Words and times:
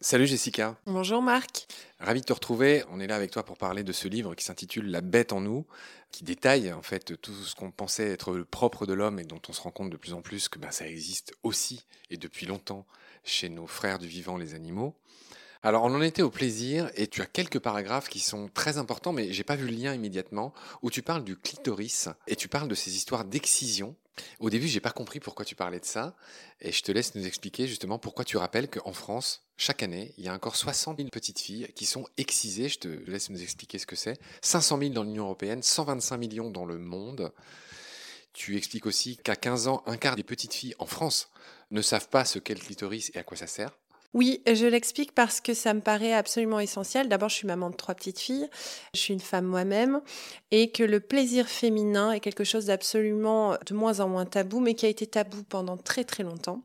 Salut 0.00 0.28
Jessica. 0.28 0.76
Bonjour 0.86 1.22
Marc. 1.22 1.66
Ravi 1.98 2.20
de 2.20 2.24
te 2.24 2.32
retrouver. 2.32 2.84
On 2.92 3.00
est 3.00 3.08
là 3.08 3.16
avec 3.16 3.32
toi 3.32 3.42
pour 3.42 3.58
parler 3.58 3.82
de 3.82 3.92
ce 3.92 4.06
livre 4.06 4.36
qui 4.36 4.44
s'intitule 4.44 4.92
La 4.92 5.00
bête 5.00 5.32
en 5.32 5.40
nous, 5.40 5.66
qui 6.12 6.22
détaille 6.22 6.72
en 6.72 6.82
fait 6.82 7.20
tout 7.20 7.34
ce 7.34 7.56
qu'on 7.56 7.72
pensait 7.72 8.12
être 8.12 8.30
le 8.30 8.44
propre 8.44 8.86
de 8.86 8.92
l'homme 8.92 9.18
et 9.18 9.24
dont 9.24 9.40
on 9.48 9.52
se 9.52 9.60
rend 9.60 9.72
compte 9.72 9.90
de 9.90 9.96
plus 9.96 10.12
en 10.12 10.22
plus 10.22 10.48
que 10.48 10.60
ben, 10.60 10.70
ça 10.70 10.86
existe 10.86 11.34
aussi 11.42 11.84
et 12.10 12.16
depuis 12.16 12.46
longtemps 12.46 12.86
chez 13.24 13.48
nos 13.48 13.66
frères 13.66 13.98
du 13.98 14.06
vivant, 14.06 14.36
les 14.36 14.54
animaux. 14.54 14.94
Alors 15.64 15.82
on 15.82 15.92
en 15.92 16.00
était 16.00 16.22
au 16.22 16.30
plaisir 16.30 16.88
et 16.94 17.08
tu 17.08 17.20
as 17.20 17.26
quelques 17.26 17.58
paragraphes 17.58 18.08
qui 18.08 18.20
sont 18.20 18.48
très 18.54 18.78
importants 18.78 19.12
mais 19.12 19.32
j'ai 19.32 19.42
pas 19.42 19.56
vu 19.56 19.66
le 19.66 19.76
lien 19.76 19.94
immédiatement 19.94 20.54
où 20.82 20.92
tu 20.92 21.02
parles 21.02 21.24
du 21.24 21.36
clitoris 21.36 22.08
et 22.28 22.36
tu 22.36 22.46
parles 22.46 22.68
de 22.68 22.76
ces 22.76 22.94
histoires 22.94 23.24
d'excision 23.24 23.96
au 24.40 24.50
début, 24.50 24.68
j'ai 24.68 24.80
pas 24.80 24.90
compris 24.90 25.20
pourquoi 25.20 25.44
tu 25.44 25.54
parlais 25.54 25.80
de 25.80 25.84
ça, 25.84 26.14
et 26.60 26.72
je 26.72 26.82
te 26.82 26.92
laisse 26.92 27.14
nous 27.14 27.26
expliquer 27.26 27.66
justement 27.66 27.98
pourquoi 27.98 28.24
tu 28.24 28.36
rappelles 28.36 28.68
qu'en 28.68 28.92
France, 28.92 29.44
chaque 29.56 29.82
année, 29.82 30.14
il 30.16 30.24
y 30.24 30.28
a 30.28 30.34
encore 30.34 30.54
60 30.54 30.98
000 30.98 31.08
petites 31.10 31.40
filles 31.40 31.68
qui 31.74 31.84
sont 31.84 32.06
excisées. 32.16 32.68
Je 32.68 32.78
te 32.78 32.88
laisse 33.10 33.28
nous 33.28 33.42
expliquer 33.42 33.78
ce 33.78 33.86
que 33.86 33.96
c'est. 33.96 34.18
500 34.40 34.78
000 34.78 34.92
dans 34.92 35.02
l'Union 35.02 35.24
européenne, 35.24 35.64
125 35.64 36.16
millions 36.16 36.50
dans 36.50 36.64
le 36.64 36.78
monde. 36.78 37.32
Tu 38.32 38.56
expliques 38.56 38.86
aussi 38.86 39.16
qu'à 39.16 39.34
15 39.34 39.66
ans, 39.66 39.82
un 39.86 39.96
quart 39.96 40.14
des 40.14 40.22
petites 40.22 40.54
filles 40.54 40.76
en 40.78 40.86
France 40.86 41.28
ne 41.72 41.82
savent 41.82 42.08
pas 42.08 42.24
ce 42.24 42.38
qu'est 42.38 42.54
le 42.54 42.60
clitoris 42.60 43.10
et 43.14 43.18
à 43.18 43.24
quoi 43.24 43.36
ça 43.36 43.48
sert. 43.48 43.76
Oui, 44.14 44.42
je 44.46 44.64
l'explique 44.64 45.12
parce 45.12 45.42
que 45.42 45.52
ça 45.52 45.74
me 45.74 45.80
paraît 45.80 46.14
absolument 46.14 46.60
essentiel. 46.60 47.10
D'abord, 47.10 47.28
je 47.28 47.34
suis 47.34 47.46
maman 47.46 47.68
de 47.68 47.76
trois 47.76 47.94
petites 47.94 48.18
filles, 48.18 48.48
je 48.94 49.00
suis 49.00 49.12
une 49.12 49.20
femme 49.20 49.44
moi-même, 49.44 50.00
et 50.50 50.70
que 50.70 50.82
le 50.82 50.98
plaisir 50.98 51.46
féminin 51.46 52.12
est 52.12 52.20
quelque 52.20 52.42
chose 52.42 52.64
d'absolument 52.66 53.58
de 53.66 53.74
moins 53.74 54.00
en 54.00 54.08
moins 54.08 54.24
tabou, 54.24 54.60
mais 54.60 54.72
qui 54.72 54.86
a 54.86 54.88
été 54.88 55.06
tabou 55.06 55.42
pendant 55.42 55.76
très 55.76 56.04
très 56.04 56.22
longtemps, 56.22 56.62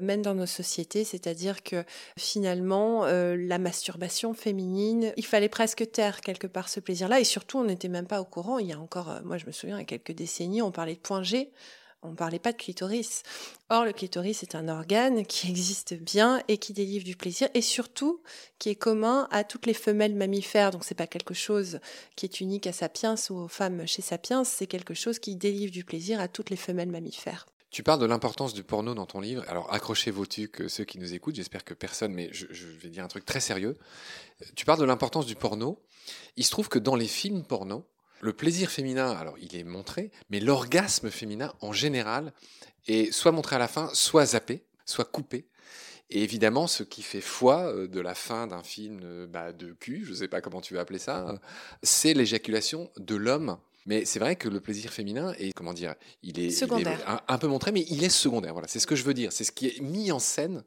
même 0.00 0.22
dans 0.22 0.34
nos 0.34 0.46
sociétés. 0.46 1.04
C'est-à-dire 1.04 1.62
que 1.62 1.84
finalement, 2.18 3.04
euh, 3.04 3.36
la 3.38 3.58
masturbation 3.58 4.32
féminine, 4.32 5.12
il 5.18 5.26
fallait 5.26 5.50
presque 5.50 5.90
taire 5.92 6.22
quelque 6.22 6.46
part 6.46 6.70
ce 6.70 6.80
plaisir-là, 6.80 7.20
et 7.20 7.24
surtout, 7.24 7.58
on 7.58 7.64
n'était 7.64 7.88
même 7.88 8.06
pas 8.06 8.22
au 8.22 8.24
courant. 8.24 8.58
Il 8.58 8.68
y 8.68 8.72
a 8.72 8.80
encore, 8.80 9.10
euh, 9.10 9.20
moi 9.22 9.36
je 9.36 9.44
me 9.44 9.52
souviens, 9.52 9.76
il 9.76 9.80
y 9.80 9.82
a 9.82 9.86
quelques 9.86 10.12
décennies, 10.12 10.62
on 10.62 10.70
parlait 10.70 10.94
de 10.94 11.00
point 11.00 11.22
G 11.22 11.52
on 12.02 12.10
ne 12.10 12.16
parlait 12.16 12.38
pas 12.38 12.52
de 12.52 12.56
clitoris. 12.56 13.22
Or, 13.68 13.84
le 13.84 13.92
clitoris 13.92 14.42
est 14.42 14.54
un 14.54 14.68
organe 14.68 15.26
qui 15.26 15.48
existe 15.50 15.94
bien 15.94 16.42
et 16.48 16.58
qui 16.58 16.72
délivre 16.72 17.04
du 17.04 17.16
plaisir 17.16 17.48
et 17.54 17.62
surtout 17.62 18.22
qui 18.58 18.68
est 18.68 18.76
commun 18.76 19.28
à 19.30 19.44
toutes 19.44 19.66
les 19.66 19.74
femelles 19.74 20.14
mammifères. 20.14 20.70
Donc, 20.70 20.84
c'est 20.84 20.94
pas 20.94 21.06
quelque 21.06 21.34
chose 21.34 21.80
qui 22.14 22.26
est 22.26 22.40
unique 22.40 22.66
à 22.66 22.72
Sapiens 22.72 23.16
ou 23.30 23.34
aux 23.34 23.48
femmes 23.48 23.86
chez 23.86 24.02
Sapiens, 24.02 24.44
c'est 24.44 24.66
quelque 24.66 24.94
chose 24.94 25.18
qui 25.18 25.36
délivre 25.36 25.72
du 25.72 25.84
plaisir 25.84 26.20
à 26.20 26.28
toutes 26.28 26.50
les 26.50 26.56
femelles 26.56 26.90
mammifères. 26.90 27.46
Tu 27.70 27.82
parles 27.82 28.00
de 28.00 28.06
l'importance 28.06 28.54
du 28.54 28.62
porno 28.62 28.94
dans 28.94 29.06
ton 29.06 29.20
livre. 29.20 29.44
Alors 29.48 29.72
accrochez 29.72 30.10
vos 30.10 30.24
tuques, 30.24 30.70
ceux 30.70 30.84
qui 30.84 30.98
nous 30.98 31.12
écoutent. 31.12 31.34
J'espère 31.34 31.64
que 31.64 31.74
personne, 31.74 32.12
mais 32.12 32.30
je, 32.32 32.46
je, 32.50 32.66
vais 32.66 32.88
dire 32.88 33.04
un 33.04 33.08
truc 33.08 33.26
très 33.26 33.40
sérieux. 33.40 33.76
Tu 34.54 34.64
parles 34.64 34.78
de 34.78 34.84
l'importance 34.84 35.26
du 35.26 35.34
porno. 35.34 35.82
Il 36.36 36.44
se 36.44 36.50
trouve 36.50 36.68
que 36.68 36.78
dans 36.78 36.94
les 36.94 37.08
films 37.08 37.44
porno, 37.44 37.84
le 38.20 38.32
plaisir 38.32 38.70
féminin, 38.70 39.10
alors 39.10 39.36
il 39.40 39.56
est 39.56 39.64
montré, 39.64 40.10
mais 40.30 40.40
l'orgasme 40.40 41.10
féminin 41.10 41.52
en 41.60 41.72
général 41.72 42.32
est 42.86 43.12
soit 43.12 43.32
montré 43.32 43.56
à 43.56 43.58
la 43.58 43.68
fin, 43.68 43.90
soit 43.92 44.26
zappé, 44.26 44.64
soit 44.84 45.04
coupé. 45.04 45.46
Et 46.08 46.22
évidemment, 46.22 46.66
ce 46.66 46.84
qui 46.84 47.02
fait 47.02 47.20
foi 47.20 47.64
euh, 47.64 47.88
de 47.88 48.00
la 48.00 48.14
fin 48.14 48.46
d'un 48.46 48.62
film 48.62 49.00
euh, 49.02 49.26
bah, 49.26 49.52
de 49.52 49.72
cul, 49.72 50.04
je 50.04 50.10
ne 50.10 50.16
sais 50.16 50.28
pas 50.28 50.40
comment 50.40 50.60
tu 50.60 50.74
vas 50.74 50.80
appeler 50.80 51.00
ça, 51.00 51.40
c'est 51.82 52.14
l'éjaculation 52.14 52.90
de 52.96 53.16
l'homme. 53.16 53.58
Mais 53.86 54.04
c'est 54.04 54.18
vrai 54.18 54.34
que 54.34 54.48
le 54.48 54.60
plaisir 54.60 54.92
féminin 54.92 55.32
est, 55.38 55.52
comment 55.52 55.72
dire, 55.72 55.94
il 56.24 56.40
est, 56.40 56.64
un, 57.28 57.38
peu 57.38 57.46
montré, 57.46 57.70
mais 57.70 57.84
il 57.88 58.02
est 58.02 58.08
secondaire. 58.08 58.52
Voilà, 58.52 58.66
c'est 58.66 58.80
ce 58.80 58.86
que 58.86 58.96
je 58.96 59.04
veux 59.04 59.14
dire. 59.14 59.30
C'est 59.32 59.44
ce 59.44 59.52
qui 59.52 59.68
est 59.68 59.80
mis 59.80 60.10
en 60.10 60.18
scène 60.18 60.64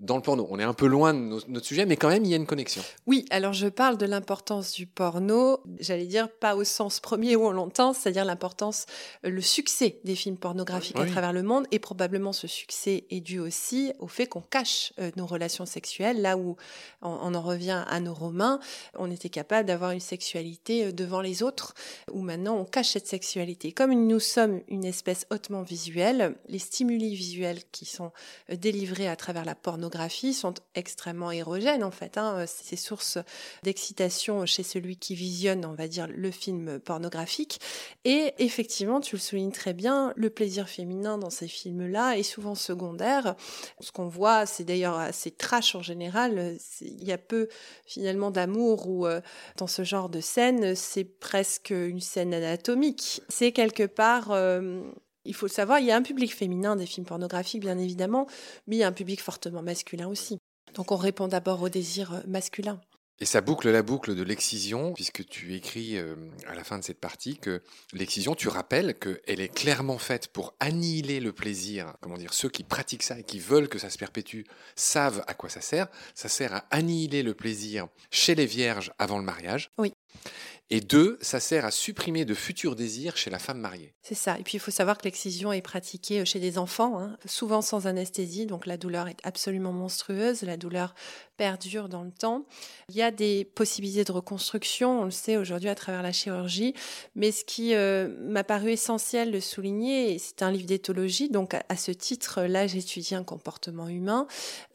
dans 0.00 0.16
le 0.16 0.22
porno. 0.22 0.46
On 0.50 0.58
est 0.58 0.64
un 0.64 0.72
peu 0.72 0.86
loin 0.86 1.12
de 1.12 1.40
notre 1.48 1.66
sujet, 1.66 1.84
mais 1.84 1.96
quand 1.96 2.08
même, 2.08 2.24
il 2.24 2.30
y 2.30 2.32
a 2.32 2.36
une 2.36 2.46
connexion. 2.46 2.82
Oui, 3.06 3.26
alors 3.30 3.52
je 3.52 3.68
parle 3.68 3.98
de 3.98 4.06
l'importance 4.06 4.72
du 4.72 4.86
porno, 4.86 5.60
j'allais 5.78 6.06
dire 6.06 6.30
pas 6.30 6.56
au 6.56 6.64
sens 6.64 7.00
premier 7.00 7.36
où 7.36 7.46
on 7.46 7.52
l'entend, 7.52 7.92
c'est-à-dire 7.92 8.24
l'importance, 8.24 8.86
euh, 9.26 9.30
le 9.30 9.42
succès 9.42 10.00
des 10.04 10.14
films 10.14 10.38
pornographiques 10.38 10.98
à 10.98 11.04
travers 11.04 11.32
le 11.32 11.42
monde, 11.42 11.66
et 11.70 11.78
probablement 11.78 12.32
ce 12.32 12.46
succès 12.46 13.04
est 13.10 13.20
dû 13.20 13.38
aussi 13.38 13.92
au 13.98 14.08
fait 14.08 14.26
qu'on 14.26 14.40
cache 14.40 14.92
euh, 14.98 15.10
nos 15.16 15.26
relations 15.26 15.66
sexuelles, 15.66 16.22
là 16.22 16.38
où 16.38 16.56
on, 17.02 17.34
en 17.34 17.42
revient 17.42 17.84
à 17.86 18.00
nos 18.00 18.14
Romains, 18.14 18.58
on 18.96 19.10
était 19.10 19.28
capable 19.28 19.66
d'avoir 19.66 19.90
une 19.90 20.00
sexualité 20.00 20.86
euh, 20.86 20.92
devant 20.92 21.20
les 21.20 21.42
autres, 21.42 21.74
où 22.12 22.22
maintenant 22.22 22.56
on 22.56 22.64
cache 22.64 22.90
cette 22.90 23.06
sexualité. 23.06 23.72
Comme 23.72 23.92
nous 24.06 24.20
sommes 24.20 24.60
une 24.68 24.84
espèce 24.84 25.26
hautement 25.30 25.62
visuelle, 25.62 26.36
les 26.48 26.58
stimuli 26.58 27.14
visuels 27.14 27.60
qui 27.70 27.84
sont 27.84 28.12
délivrés 28.50 29.08
à 29.08 29.16
travers 29.16 29.44
la 29.44 29.54
pornographie, 29.54 29.89
sont 30.32 30.54
extrêmement 30.74 31.30
érogènes 31.30 31.84
en 31.84 31.90
fait. 31.90 32.18
Hein. 32.18 32.44
C'est 32.46 32.76
source 32.76 33.18
d'excitation 33.62 34.46
chez 34.46 34.62
celui 34.62 34.96
qui 34.96 35.14
visionne, 35.14 35.64
on 35.64 35.74
va 35.74 35.88
dire, 35.88 36.06
le 36.08 36.30
film 36.30 36.78
pornographique. 36.80 37.60
Et 38.04 38.34
effectivement, 38.38 39.00
tu 39.00 39.16
le 39.16 39.20
soulignes 39.20 39.52
très 39.52 39.74
bien, 39.74 40.12
le 40.16 40.30
plaisir 40.30 40.68
féminin 40.68 41.18
dans 41.18 41.30
ces 41.30 41.48
films-là 41.48 42.16
est 42.16 42.22
souvent 42.22 42.54
secondaire. 42.54 43.34
Ce 43.80 43.92
qu'on 43.92 44.08
voit, 44.08 44.46
c'est 44.46 44.64
d'ailleurs 44.64 44.96
assez 44.96 45.30
trash 45.30 45.74
en 45.74 45.82
général. 45.82 46.56
Il 46.80 47.04
y 47.04 47.12
a 47.12 47.18
peu 47.18 47.48
finalement 47.86 48.30
d'amour 48.30 48.88
ou 48.88 49.06
euh, 49.06 49.20
dans 49.56 49.66
ce 49.66 49.84
genre 49.84 50.08
de 50.08 50.20
scène, 50.20 50.74
c'est 50.74 51.04
presque 51.04 51.70
une 51.70 52.00
scène 52.00 52.34
anatomique. 52.34 53.22
C'est 53.28 53.52
quelque 53.52 53.84
part 53.84 54.30
euh, 54.30 54.82
il 55.30 55.34
faut 55.34 55.46
le 55.46 55.52
savoir, 55.52 55.78
il 55.78 55.86
y 55.86 55.92
a 55.92 55.96
un 55.96 56.02
public 56.02 56.34
féminin 56.34 56.74
des 56.74 56.86
films 56.86 57.06
pornographiques, 57.06 57.60
bien 57.60 57.78
évidemment, 57.78 58.26
mais 58.66 58.76
il 58.76 58.78
y 58.80 58.82
a 58.82 58.88
un 58.88 58.92
public 58.92 59.20
fortement 59.22 59.62
masculin 59.62 60.08
aussi. 60.08 60.38
Donc 60.74 60.90
on 60.90 60.96
répond 60.96 61.28
d'abord 61.28 61.62
au 61.62 61.68
désir 61.68 62.12
euh, 62.12 62.20
masculin. 62.26 62.80
Et 63.20 63.26
ça 63.26 63.42
boucle 63.42 63.70
la 63.70 63.82
boucle 63.82 64.16
de 64.16 64.22
l'excision, 64.22 64.92
puisque 64.94 65.24
tu 65.26 65.54
écris 65.54 65.98
euh, 65.98 66.16
à 66.48 66.54
la 66.54 66.64
fin 66.64 66.78
de 66.78 66.84
cette 66.84 66.98
partie 66.98 67.38
que 67.38 67.62
l'excision, 67.92 68.34
tu 68.34 68.48
rappelles 68.48 68.98
qu'elle 68.98 69.40
est 69.40 69.54
clairement 69.54 69.98
faite 69.98 70.28
pour 70.28 70.54
annihiler 70.58 71.20
le 71.20 71.32
plaisir. 71.32 71.94
Comment 72.00 72.16
dire, 72.16 72.34
ceux 72.34 72.48
qui 72.48 72.64
pratiquent 72.64 73.02
ça 73.04 73.18
et 73.18 73.22
qui 73.22 73.38
veulent 73.38 73.68
que 73.68 73.78
ça 73.78 73.90
se 73.90 73.98
perpétue 73.98 74.42
savent 74.74 75.22
à 75.28 75.34
quoi 75.34 75.48
ça 75.48 75.60
sert. 75.60 75.86
Ça 76.14 76.28
sert 76.28 76.54
à 76.54 76.64
annihiler 76.70 77.22
le 77.22 77.34
plaisir 77.34 77.86
chez 78.10 78.34
les 78.34 78.46
vierges 78.46 78.90
avant 78.98 79.18
le 79.18 79.24
mariage. 79.24 79.70
Oui. 79.78 79.92
Et 80.72 80.80
deux, 80.80 81.18
ça 81.20 81.40
sert 81.40 81.64
à 81.64 81.72
supprimer 81.72 82.24
de 82.24 82.32
futurs 82.32 82.76
désirs 82.76 83.16
chez 83.16 83.28
la 83.28 83.40
femme 83.40 83.58
mariée. 83.58 83.92
C'est 84.02 84.14
ça. 84.14 84.38
Et 84.38 84.44
puis 84.44 84.54
il 84.54 84.60
faut 84.60 84.70
savoir 84.70 84.98
que 84.98 85.04
l'excision 85.04 85.52
est 85.52 85.62
pratiquée 85.62 86.24
chez 86.24 86.38
des 86.38 86.58
enfants, 86.58 87.00
hein, 87.00 87.16
souvent 87.26 87.60
sans 87.60 87.88
anesthésie, 87.88 88.46
donc 88.46 88.66
la 88.66 88.76
douleur 88.76 89.08
est 89.08 89.18
absolument 89.24 89.72
monstrueuse, 89.72 90.42
la 90.42 90.56
douleur 90.56 90.94
perdure 91.36 91.88
dans 91.88 92.04
le 92.04 92.12
temps. 92.12 92.46
Il 92.88 92.94
y 92.94 93.02
a 93.02 93.10
des 93.10 93.44
possibilités 93.44 94.04
de 94.04 94.12
reconstruction, 94.12 95.00
on 95.00 95.04
le 95.06 95.10
sait 95.10 95.36
aujourd'hui 95.36 95.68
à 95.68 95.74
travers 95.74 96.02
la 96.02 96.12
chirurgie, 96.12 96.74
mais 97.16 97.32
ce 97.32 97.44
qui 97.44 97.74
euh, 97.74 98.14
m'a 98.20 98.44
paru 98.44 98.70
essentiel 98.70 99.32
de 99.32 99.40
souligner, 99.40 100.18
c'est 100.18 100.42
un 100.42 100.52
livre 100.52 100.66
d'éthologie, 100.66 101.30
donc 101.30 101.54
à, 101.54 101.76
ce 101.76 101.90
titre, 101.90 102.42
là 102.42 102.68
j'étudie 102.68 103.16
un 103.16 103.24
comportement 103.24 103.88
humain 103.88 104.28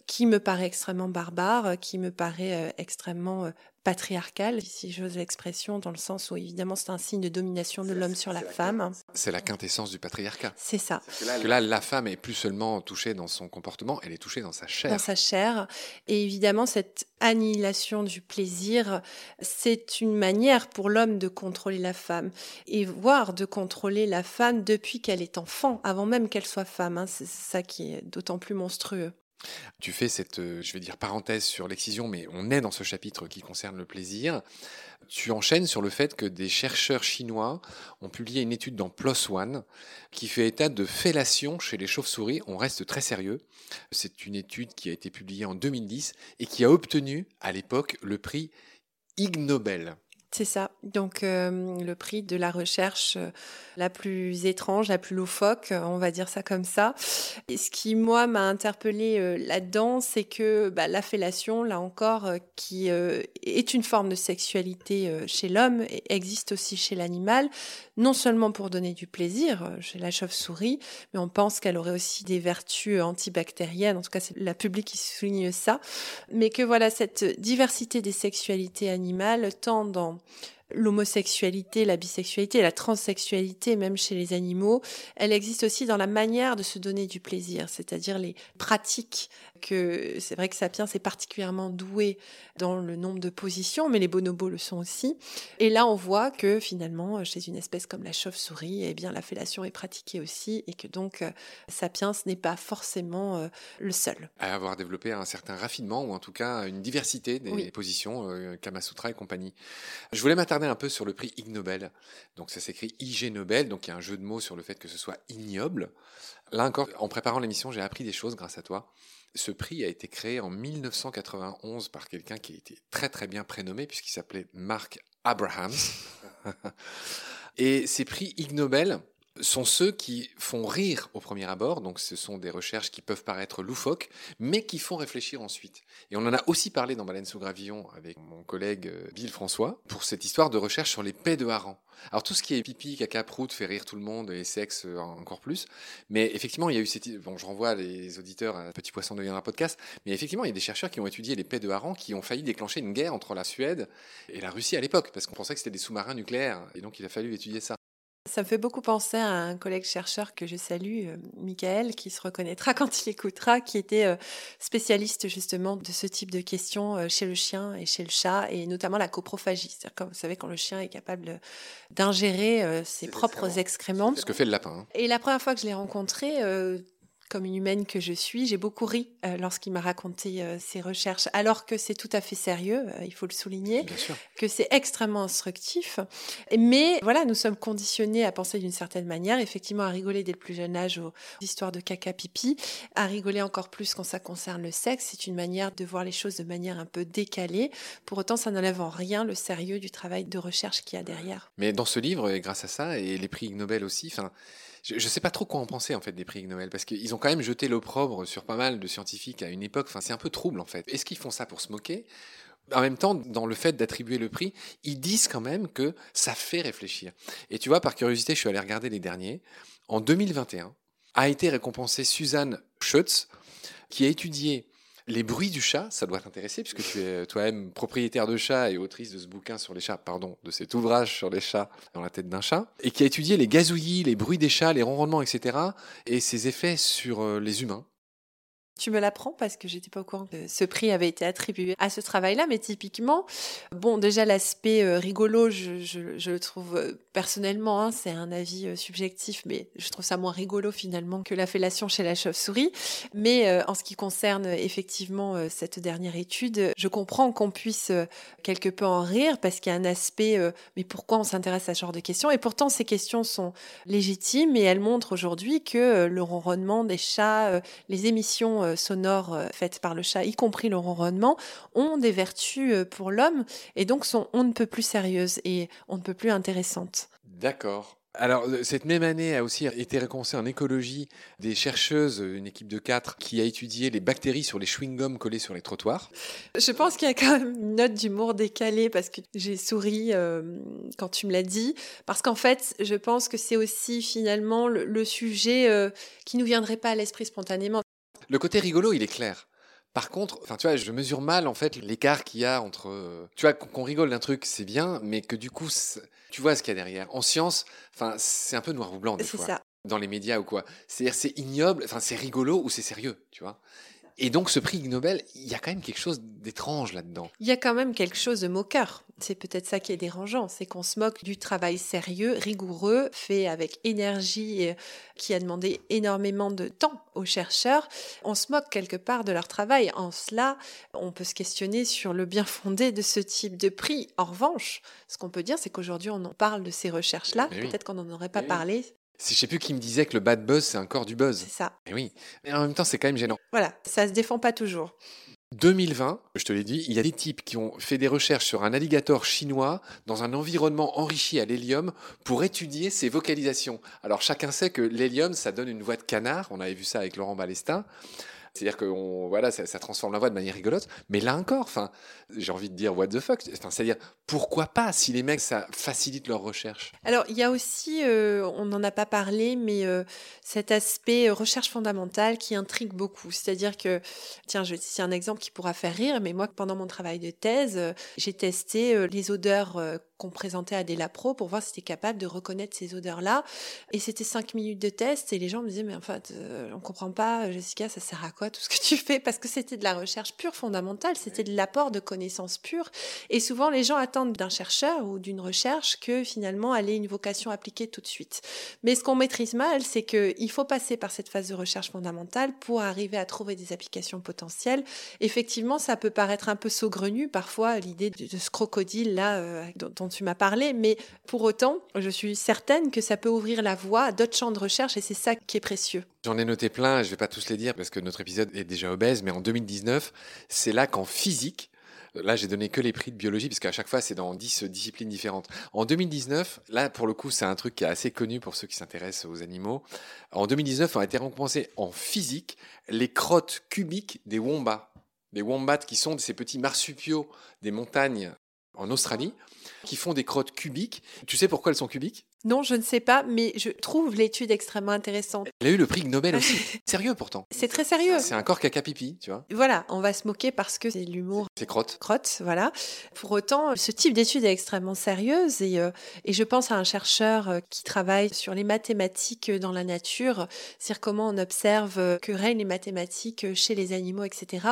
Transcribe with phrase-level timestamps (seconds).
[0.08, 3.52] qui me paraît extrêmement barbare, qui me paraît euh, extrêmement euh,
[3.86, 7.94] patriarcale, si j'ose l'expression, dans le sens où évidemment c'est un signe de domination de
[7.94, 8.92] l'homme sur la, femme.
[9.14, 10.54] C'est la quintessence du patriarcat.
[10.58, 11.02] C'est ça.
[11.42, 14.52] que là, la femme est plus seulement touchée dans son comportement, elle est touchée dans
[14.52, 14.92] sa chair.
[14.92, 15.68] Dans sa chair.
[16.08, 19.02] Et évidemment, cette annihilation du plaisir,
[19.40, 22.32] c'est une manière pour l'homme de contrôler la femme.
[22.66, 26.98] Et voire de contrôler la femme depuis qu'elle est enfant, avant même qu'elle soit femme.
[26.98, 27.06] Hein.
[27.08, 29.14] C'est ça qui est d'autant plus monstrueux.
[29.80, 32.84] Tu fais cette, euh, je vais dire, parenthèse sur l'excision, mais on est dans ce
[32.84, 34.42] chapitre qui concerne le plaisir.
[35.08, 37.62] Tu enchaînes sur le fait que des chercheurs chinois
[38.02, 39.64] ont publié une étude dans PLOS ONE
[40.12, 42.42] qui fait état de fellation chez les chauves-souris.
[42.48, 43.40] On reste très sérieux.
[43.92, 47.98] C'est une étude qui a été publiée en 2010 et qui a obtenu à l'époque
[48.02, 48.50] le prix
[49.18, 49.96] Ig Nobel.
[50.38, 50.72] C'est ça.
[50.84, 53.30] Donc euh, le prix de la recherche euh,
[53.78, 56.94] la plus étrange, la plus loufoque, euh, on va dire ça comme ça.
[57.48, 62.90] Et ce qui moi m'a interpellée là-dedans, c'est que bah, la fellation, là encore, qui
[62.90, 67.50] est une forme de sexualité chez l'homme, existe aussi chez l'animal,
[67.96, 70.80] non seulement pour donner du plaisir chez la chauve-souris,
[71.14, 73.98] mais on pense qu'elle aurait aussi des vertus antibactériennes.
[73.98, 75.80] En tout cas, c'est la public qui souligne ça.
[76.32, 80.18] Mais que voilà cette diversité des sexualités animales, tant dans
[80.72, 84.82] l'homosexualité, la bisexualité, la transsexualité, même chez les animaux,
[85.16, 89.30] elle existe aussi dans la manière de se donner du plaisir, c'est-à-dire les pratiques
[89.66, 92.20] que c'est vrai que Sapiens est particulièrement doué
[92.58, 95.18] dans le nombre de positions, mais les bonobos le sont aussi.
[95.60, 99.22] Et là, on voit que finalement, chez une espèce comme la chauve-souris, eh bien, la
[99.22, 101.32] fellation est pratiquée aussi, et que donc euh,
[101.68, 103.48] Sapiens n'est pas forcément euh,
[103.80, 104.30] le seul.
[104.40, 108.56] À avoir développé un certain raffinement, ou en tout cas une diversité des positions, euh,
[108.58, 109.56] Kamasutra et compagnie.
[110.14, 111.92] Je voulais m'attarder un peu sur le prix Ig Nobel.
[112.36, 114.62] Donc ça s'écrit IG Nobel, donc il y a un jeu de mots sur le
[114.62, 115.92] fait que ce soit ignoble.
[116.52, 118.94] Là encore, en préparant l'émission, j'ai appris des choses grâce à toi.
[119.36, 123.44] Ce prix a été créé en 1991 par quelqu'un qui a été très très bien
[123.44, 125.76] prénommé puisqu'il s'appelait Mark Abrahams.
[127.58, 129.00] Et ces prix Ig Nobel,
[129.42, 133.24] sont ceux qui font rire au premier abord, donc ce sont des recherches qui peuvent
[133.24, 134.10] paraître loufoques,
[134.40, 135.82] mais qui font réfléchir ensuite.
[136.12, 139.30] Et on en a aussi parlé dans Baleine sous gravillon avec mon collègue euh, Bill
[139.30, 141.78] François, pour cette histoire de recherche sur les paix de harengs.
[142.12, 144.86] Alors tout ce qui est pipi, caca, prout fait rire tout le monde et sexe
[144.86, 145.66] euh, encore plus.
[146.10, 147.10] Mais effectivement, il y a eu cette...
[147.22, 150.52] Bon, je renvoie les auditeurs à Petit Poisson de un podcast, mais effectivement, il y
[150.52, 152.94] a des chercheurs qui ont étudié les paix de harengs qui ont failli déclencher une
[152.94, 153.90] guerre entre la Suède
[154.30, 157.00] et la Russie à l'époque, parce qu'on pensait que c'était des sous-marins nucléaires, et donc
[157.00, 157.75] il a fallu étudier ça.
[158.28, 162.10] Ça me fait beaucoup penser à un collègue chercheur que je salue, euh, Michael, qui
[162.10, 164.16] se reconnaîtra quand il écoutera, qui était euh,
[164.58, 168.48] spécialiste justement de ce type de questions euh, chez le chien et chez le chat,
[168.50, 169.70] et notamment la coprophagie.
[169.70, 171.40] C'est-à-dire, comme vous savez, quand le chien est capable
[171.92, 174.16] d'ingérer ses propres excréments.
[174.16, 174.72] Ce que fait le lapin.
[174.72, 174.88] Hein.
[174.96, 176.42] Et la première fois que je l'ai rencontré,
[177.30, 180.80] comme une humaine que je suis, j'ai beaucoup ri euh, lorsqu'il m'a raconté euh, ses
[180.80, 183.86] recherches, alors que c'est tout à fait sérieux, euh, il faut le souligner,
[184.38, 186.00] que c'est extrêmement instructif.
[186.56, 190.38] Mais voilà, nous sommes conditionnés à penser d'une certaine manière, effectivement à rigoler dès le
[190.38, 192.58] plus jeune âge aux histoires de caca pipi,
[192.94, 195.08] à rigoler encore plus quand ça concerne le sexe.
[195.12, 197.72] C'est une manière de voir les choses de manière un peu décalée.
[198.06, 201.04] Pour autant, ça n'enlève en rien le sérieux du travail de recherche qu'il y a
[201.04, 201.52] derrière.
[201.58, 204.32] Mais dans ce livre, et grâce à ça, et les prix Nobel aussi, enfin
[204.86, 207.16] je ne sais pas trop quoi en penser en fait des prix Nobel parce qu'ils
[207.16, 209.90] ont quand même jeté l'opprobre sur pas mal de scientifiques à une époque.
[210.00, 210.88] C'est un peu trouble en fait.
[210.88, 212.06] Est-ce qu'ils font ça pour se moquer?
[212.72, 216.34] En même temps, dans le fait d'attribuer le prix, ils disent quand même que ça
[216.34, 217.12] fait réfléchir.
[217.50, 219.42] Et tu vois, par curiosité, je suis allé regarder les derniers.
[219.88, 220.74] En 2021,
[221.14, 223.28] a été récompensée Suzanne Schutz,
[223.90, 224.68] qui a étudié
[225.08, 228.78] Les bruits du chat, ça doit t'intéresser puisque tu es toi-même propriétaire de chat et
[228.78, 232.02] autrice de ce bouquin sur les chats, pardon, de cet ouvrage sur les chats dans
[232.02, 234.82] la tête d'un chat, et qui a étudié les gazouillis, les bruits des chats, les
[234.82, 235.58] ronronnements, etc.,
[236.08, 237.86] et ses effets sur euh, les humains.
[238.78, 241.76] Tu me l'apprends parce que j'étais pas au courant que ce prix avait été attribué
[241.78, 243.26] à ce travail-là, mais typiquement,
[243.72, 248.76] bon, déjà l'aspect euh, rigolo, je, le trouve euh, personnellement, hein, c'est un avis euh,
[248.76, 252.72] subjectif, mais je trouve ça moins rigolo finalement que la fellation chez la chauve-souris.
[253.16, 257.92] Mais en ce qui concerne effectivement cette dernière étude, je comprends qu'on puisse
[258.44, 260.40] quelque peu en rire parce qu'il y a un aspect,
[260.76, 262.30] mais pourquoi on s'intéresse à ce genre de questions?
[262.30, 263.54] Et pourtant, ces questions sont
[263.86, 269.48] légitimes et elles montrent aujourd'hui que le ronronnement des chats, les émissions euh, sonores euh,
[269.54, 271.38] faites par le chat, y compris le ronronnement,
[271.74, 273.46] ont des vertus euh, pour l'homme
[273.76, 277.05] et donc sont on ne peut plus sérieuses et on ne peut plus intéressantes.
[277.40, 277.98] D'accord.
[278.18, 282.80] Alors, cette même année a aussi été récompensée en écologie des chercheuses, une équipe de
[282.80, 286.10] quatre, qui a étudié les bactéries sur les chewing-gums collés sur les trottoirs.
[286.58, 290.14] Je pense qu'il y a quand même une note d'humour décalée parce que j'ai souri
[290.98, 291.76] quand tu me l'as dit.
[292.06, 295.92] Parce qu'en fait, je pense que c'est aussi finalement le, sujet
[296.26, 297.82] qui nous viendrait pas à l'esprit spontanément.
[298.30, 299.48] Le côté rigolo, il est clair.
[299.96, 302.90] Par contre, enfin, tu vois, je mesure mal en fait l'écart qu'il y a entre,
[302.90, 305.70] euh, tu vois, qu'on rigole d'un truc, c'est bien, mais que du coup,
[306.32, 307.08] tu vois ce qu'il y a derrière.
[307.16, 309.46] En science, enfin, c'est un peu noir ou blanc des fois.
[309.46, 309.62] Ça.
[309.86, 310.66] Dans les médias ou quoi.
[310.90, 313.62] C'est-à-dire, c'est ignoble, enfin, c'est rigolo ou c'est sérieux, tu vois.
[314.18, 317.30] Et donc, ce prix Nobel, il y a quand même quelque chose d'étrange là-dedans.
[317.42, 319.04] Il y a quand même quelque chose de moqueur.
[319.20, 323.48] C'est peut-être ça qui est dérangeant, c'est qu'on se moque du travail sérieux, rigoureux, fait
[323.48, 324.76] avec énergie, et
[325.16, 327.88] qui a demandé énormément de temps aux chercheurs.
[328.24, 329.92] On se moque quelque part de leur travail.
[329.96, 330.58] En cela,
[330.94, 334.10] on peut se questionner sur le bien fondé de ce type de prix.
[334.18, 337.48] En revanche, ce qu'on peut dire, c'est qu'aujourd'hui, on en parle de ces recherches-là.
[337.48, 338.86] Peut-être qu'on n'en aurait pas parlé
[339.20, 341.40] je sais plus qui me disait que le bad buzz, c'est encore du buzz.
[341.40, 341.80] C'est ça.
[341.86, 342.12] Et oui.
[342.44, 343.38] Mais en même temps, c'est quand même gênant.
[343.52, 344.96] Voilà, ça se défend pas toujours.
[345.54, 348.46] 2020, je te l'ai dit, il y a des types qui ont fait des recherches
[348.46, 351.94] sur un alligator chinois dans un environnement enrichi à l'hélium
[352.26, 353.80] pour étudier ses vocalisations.
[354.04, 357.00] Alors chacun sait que l'hélium, ça donne une voix de canard, on avait vu ça
[357.00, 357.86] avec Laurent Balestin.
[358.56, 360.88] C'est-à-dire que voilà, ça, transforme la voix de manière rigolote.
[361.10, 361.92] Mais là encore, enfin,
[362.38, 363.42] j'ai envie de dire what the fuck.
[363.42, 363.98] C'est-à-dire
[364.28, 366.94] pourquoi pas si les mecs ça facilite leur recherche?
[367.04, 370.04] Alors il y a aussi, euh, on n'en a pas parlé, mais euh,
[370.42, 373.30] cet aspect euh, recherche fondamentale qui intrigue beaucoup.
[373.32, 374.00] C'est-à-dire que,
[374.48, 377.32] tiens, je c'est un exemple qui pourra faire rire, mais moi pendant mon travail de
[377.32, 377.80] thèse,
[378.18, 379.82] j'ai testé les odeurs
[380.18, 383.44] qu'on présentait à des lapros pour voir si c'était capable de reconnaître ces odeurs-là.
[383.92, 386.34] Et c'était cinq minutes de test et les gens me disaient, mais en fait,
[386.74, 389.48] on comprend pas, Jessica, ça sert à quoi tout ce que tu fais Parce que
[389.48, 392.90] c'était de la recherche pure fondamentale, c'était de l'apport de connaissances pures.
[393.30, 397.08] Et souvent, les gens attendent d'un chercheur ou d'une recherche que finalement, elle ait une
[397.08, 398.42] vocation appliquée tout de suite.
[398.84, 402.54] Mais ce qu'on maîtrise mal, c'est qu'il faut passer par cette phase de recherche fondamentale
[402.60, 404.84] pour arriver à trouver des applications potentielles.
[405.20, 410.24] Effectivement, ça peut paraître un peu saugrenu parfois, l'idée de, ce crocodile-là euh, dont tu
[410.24, 410.98] m'as parlé, mais
[411.28, 414.60] pour autant, je suis certaine que ça peut ouvrir la voie à d'autres champs de
[414.60, 416.04] recherche et c'est ça qui est précieux.
[416.26, 418.50] J'en ai noté plein, je ne vais pas tous les dire parce que notre épisode
[418.56, 420.12] est déjà obèse, mais en 2019,
[420.50, 421.70] c'est là qu'en physique,
[422.16, 424.64] Là, j'ai donné que les prix de biologie, parce qu'à chaque fois, c'est dans 10
[424.64, 425.50] disciplines différentes.
[425.74, 428.68] En 2019, là, pour le coup, c'est un truc qui est assez connu pour ceux
[428.68, 429.84] qui s'intéressent aux animaux.
[430.32, 434.94] En 2019, on a été récompensé en physique les crottes cubiques des wombats.
[435.34, 437.30] Les wombats qui sont ces petits marsupiaux
[437.62, 438.32] des montagnes
[438.76, 439.34] en Australie
[439.84, 441.04] qui font des crottes cubiques.
[441.28, 442.26] Tu sais pourquoi elles sont cubiques?
[442.46, 445.48] Non, je ne sais pas, mais je trouve l'étude extrêmement intéressante.
[445.60, 446.58] Elle a eu le prix Nobel aussi.
[446.86, 447.48] sérieux pourtant.
[447.50, 448.20] C'est très sérieux.
[448.20, 449.46] C'est un corps caca pipi, tu vois.
[449.52, 451.48] Voilà, on va se moquer parce que c'est l'humour.
[451.58, 451.98] C'est crotte.
[452.00, 452.72] Crotte, voilà.
[453.16, 455.90] Pour autant, ce type d'étude est extrêmement sérieuse et, euh,
[456.24, 460.48] et je pense à un chercheur euh, qui travaille sur les mathématiques dans la nature,
[460.78, 464.68] c'est-à-dire comment on observe euh, que règnent les mathématiques chez les animaux, etc.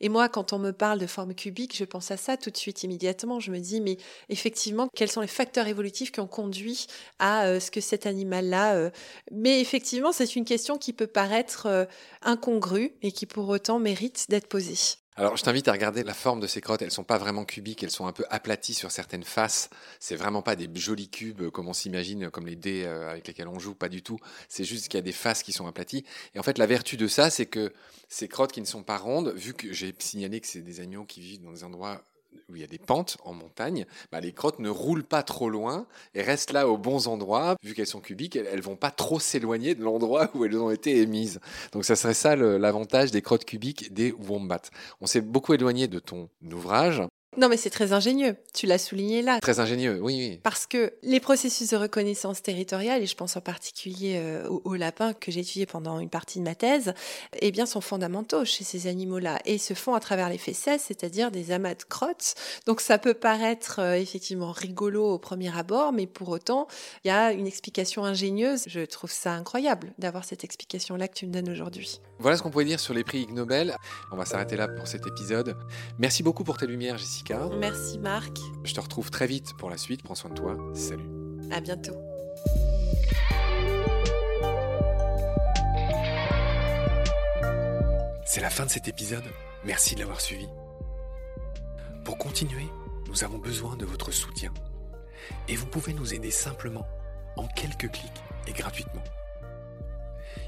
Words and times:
Et 0.00 0.08
moi, 0.08 0.28
quand 0.28 0.52
on 0.52 0.58
me 0.58 0.72
parle 0.72 0.98
de 0.98 1.06
forme 1.06 1.36
cubique, 1.36 1.76
je 1.76 1.84
pense 1.84 2.10
à 2.10 2.16
ça 2.16 2.36
tout 2.36 2.50
de 2.50 2.56
suite, 2.56 2.82
immédiatement. 2.82 3.38
Je 3.38 3.52
me 3.52 3.60
dis, 3.60 3.80
mais 3.80 3.96
effectivement, 4.28 4.88
quels 4.96 5.10
sont 5.10 5.20
les 5.20 5.28
facteurs 5.28 5.68
évolutifs 5.68 6.10
qui 6.10 6.18
ont 6.18 6.26
conduit 6.26 6.88
à 7.18 7.46
euh, 7.46 7.60
ce 7.60 7.70
que 7.70 7.80
cet 7.80 8.06
animal-là. 8.06 8.74
Euh, 8.74 8.90
mais 9.30 9.60
effectivement, 9.60 10.12
c'est 10.12 10.36
une 10.36 10.44
question 10.44 10.78
qui 10.78 10.92
peut 10.92 11.06
paraître 11.06 11.66
euh, 11.66 11.84
incongrue 12.22 12.92
et 13.02 13.12
qui 13.12 13.26
pour 13.26 13.48
autant 13.48 13.78
mérite 13.78 14.26
d'être 14.28 14.48
posée. 14.48 14.96
Alors, 15.14 15.36
je 15.36 15.42
t'invite 15.42 15.68
à 15.68 15.72
regarder 15.72 16.04
la 16.04 16.14
forme 16.14 16.40
de 16.40 16.46
ces 16.46 16.62
crottes. 16.62 16.80
Elles 16.80 16.90
sont 16.90 17.04
pas 17.04 17.18
vraiment 17.18 17.44
cubiques, 17.44 17.82
elles 17.82 17.90
sont 17.90 18.06
un 18.06 18.12
peu 18.12 18.24
aplaties 18.30 18.72
sur 18.72 18.90
certaines 18.90 19.24
faces. 19.24 19.68
C'est 20.00 20.16
vraiment 20.16 20.40
pas 20.40 20.56
des 20.56 20.68
jolis 20.74 21.10
cubes 21.10 21.50
comme 21.50 21.68
on 21.68 21.74
s'imagine, 21.74 22.30
comme 22.30 22.46
les 22.46 22.56
dés 22.56 22.86
avec 22.86 23.28
lesquels 23.28 23.48
on 23.48 23.58
joue, 23.58 23.74
pas 23.74 23.90
du 23.90 24.02
tout. 24.02 24.18
C'est 24.48 24.64
juste 24.64 24.88
qu'il 24.88 24.96
y 24.96 25.02
a 25.02 25.02
des 25.02 25.12
faces 25.12 25.42
qui 25.42 25.52
sont 25.52 25.66
aplaties. 25.66 26.06
Et 26.34 26.38
en 26.38 26.42
fait, 26.42 26.56
la 26.56 26.64
vertu 26.64 26.96
de 26.96 27.08
ça, 27.08 27.28
c'est 27.28 27.44
que 27.44 27.74
ces 28.08 28.26
crottes 28.26 28.52
qui 28.52 28.62
ne 28.62 28.66
sont 28.66 28.82
pas 28.82 28.96
rondes, 28.96 29.34
vu 29.36 29.52
que 29.52 29.70
j'ai 29.74 29.94
signalé 29.98 30.40
que 30.40 30.46
c'est 30.46 30.62
des 30.62 30.80
animaux 30.80 31.04
qui 31.04 31.20
vivent 31.20 31.42
dans 31.42 31.52
des 31.52 31.64
endroits 31.64 32.02
où 32.48 32.56
il 32.56 32.60
y 32.60 32.64
a 32.64 32.68
des 32.68 32.78
pentes 32.78 33.16
en 33.24 33.32
montagne, 33.32 33.86
bah, 34.10 34.20
les 34.20 34.32
crottes 34.32 34.58
ne 34.58 34.68
roulent 34.68 35.04
pas 35.04 35.22
trop 35.22 35.48
loin 35.48 35.86
et 36.14 36.22
restent 36.22 36.52
là 36.52 36.68
aux 36.68 36.78
bons 36.78 37.08
endroits. 37.08 37.56
Vu 37.62 37.74
qu'elles 37.74 37.86
sont 37.86 38.00
cubiques, 38.00 38.36
elles, 38.36 38.56
ne 38.56 38.62
vont 38.62 38.76
pas 38.76 38.90
trop 38.90 39.20
s'éloigner 39.20 39.74
de 39.74 39.82
l'endroit 39.82 40.30
où 40.34 40.44
elles 40.44 40.56
ont 40.56 40.70
été 40.70 40.98
émises. 41.00 41.40
Donc 41.72 41.84
ça 41.84 41.96
serait 41.96 42.14
ça 42.14 42.36
l'avantage 42.36 43.10
des 43.10 43.22
crottes 43.22 43.44
cubiques 43.44 43.92
des 43.92 44.12
wombats. 44.12 44.62
On 45.00 45.06
s'est 45.06 45.20
beaucoup 45.20 45.54
éloigné 45.54 45.88
de 45.88 45.98
ton 45.98 46.28
ouvrage. 46.52 47.02
Non, 47.38 47.48
mais 47.48 47.56
c'est 47.56 47.70
très 47.70 47.94
ingénieux. 47.94 48.36
Tu 48.52 48.66
l'as 48.66 48.76
souligné 48.76 49.22
là. 49.22 49.40
Très 49.40 49.58
ingénieux, 49.58 49.98
oui, 50.02 50.16
oui. 50.18 50.40
Parce 50.42 50.66
que 50.66 50.92
les 51.02 51.18
processus 51.18 51.70
de 51.70 51.76
reconnaissance 51.76 52.42
territoriale, 52.42 53.02
et 53.02 53.06
je 53.06 53.16
pense 53.16 53.38
en 53.38 53.40
particulier 53.40 54.16
euh, 54.16 54.46
aux, 54.48 54.74
lapins 54.74 55.14
que 55.14 55.32
j'ai 55.32 55.40
étudiés 55.40 55.64
pendant 55.64 55.98
une 55.98 56.10
partie 56.10 56.40
de 56.40 56.44
ma 56.44 56.54
thèse, 56.54 56.92
eh 57.40 57.50
bien, 57.50 57.64
sont 57.64 57.80
fondamentaux 57.80 58.44
chez 58.44 58.64
ces 58.64 58.86
animaux-là 58.86 59.38
et 59.46 59.56
se 59.56 59.72
font 59.72 59.94
à 59.94 60.00
travers 60.00 60.28
les 60.28 60.36
fesses, 60.36 60.68
c'est-à-dire 60.78 61.30
des 61.30 61.52
amas 61.52 61.74
de 61.74 61.84
crottes. 61.84 62.34
Donc, 62.66 62.82
ça 62.82 62.98
peut 62.98 63.14
paraître 63.14 63.78
euh, 63.78 63.94
effectivement 63.94 64.52
rigolo 64.52 65.14
au 65.14 65.18
premier 65.18 65.56
abord, 65.56 65.92
mais 65.92 66.06
pour 66.06 66.28
autant, 66.28 66.68
il 67.04 67.08
y 67.08 67.10
a 67.10 67.32
une 67.32 67.46
explication 67.46 68.04
ingénieuse. 68.04 68.64
Je 68.66 68.80
trouve 68.80 69.10
ça 69.10 69.32
incroyable 69.32 69.94
d'avoir 69.96 70.26
cette 70.26 70.44
explication-là 70.44 71.08
que 71.08 71.14
tu 71.14 71.26
me 71.26 71.32
donnes 71.32 71.48
aujourd'hui. 71.48 72.00
Voilà 72.22 72.36
ce 72.36 72.42
qu'on 72.44 72.50
pouvait 72.50 72.64
dire 72.64 72.78
sur 72.78 72.94
les 72.94 73.02
prix 73.02 73.22
Ig 73.22 73.32
Nobel. 73.32 73.76
On 74.12 74.16
va 74.16 74.24
s'arrêter 74.24 74.54
là 74.54 74.68
pour 74.68 74.86
cet 74.86 75.08
épisode. 75.08 75.56
Merci 75.98 76.22
beaucoup 76.22 76.44
pour 76.44 76.56
tes 76.56 76.68
lumières, 76.68 76.96
Jessica. 76.96 77.48
Merci 77.58 77.98
Marc. 77.98 78.38
Je 78.62 78.72
te 78.72 78.80
retrouve 78.80 79.10
très 79.10 79.26
vite 79.26 79.54
pour 79.58 79.68
la 79.70 79.76
suite. 79.76 80.04
Prends 80.04 80.14
soin 80.14 80.30
de 80.30 80.36
toi. 80.36 80.56
Salut. 80.72 81.02
À 81.50 81.60
bientôt. 81.60 81.96
C'est 88.24 88.40
la 88.40 88.50
fin 88.50 88.66
de 88.66 88.70
cet 88.70 88.86
épisode. 88.86 89.24
Merci 89.64 89.96
de 89.96 90.00
l'avoir 90.00 90.20
suivi. 90.20 90.46
Pour 92.04 92.18
continuer, 92.18 92.68
nous 93.08 93.24
avons 93.24 93.38
besoin 93.38 93.74
de 93.74 93.84
votre 93.84 94.12
soutien. 94.12 94.54
Et 95.48 95.56
vous 95.56 95.66
pouvez 95.66 95.92
nous 95.92 96.14
aider 96.14 96.30
simplement, 96.30 96.86
en 97.36 97.48
quelques 97.48 97.90
clics 97.90 98.22
et 98.46 98.52
gratuitement. 98.52 99.02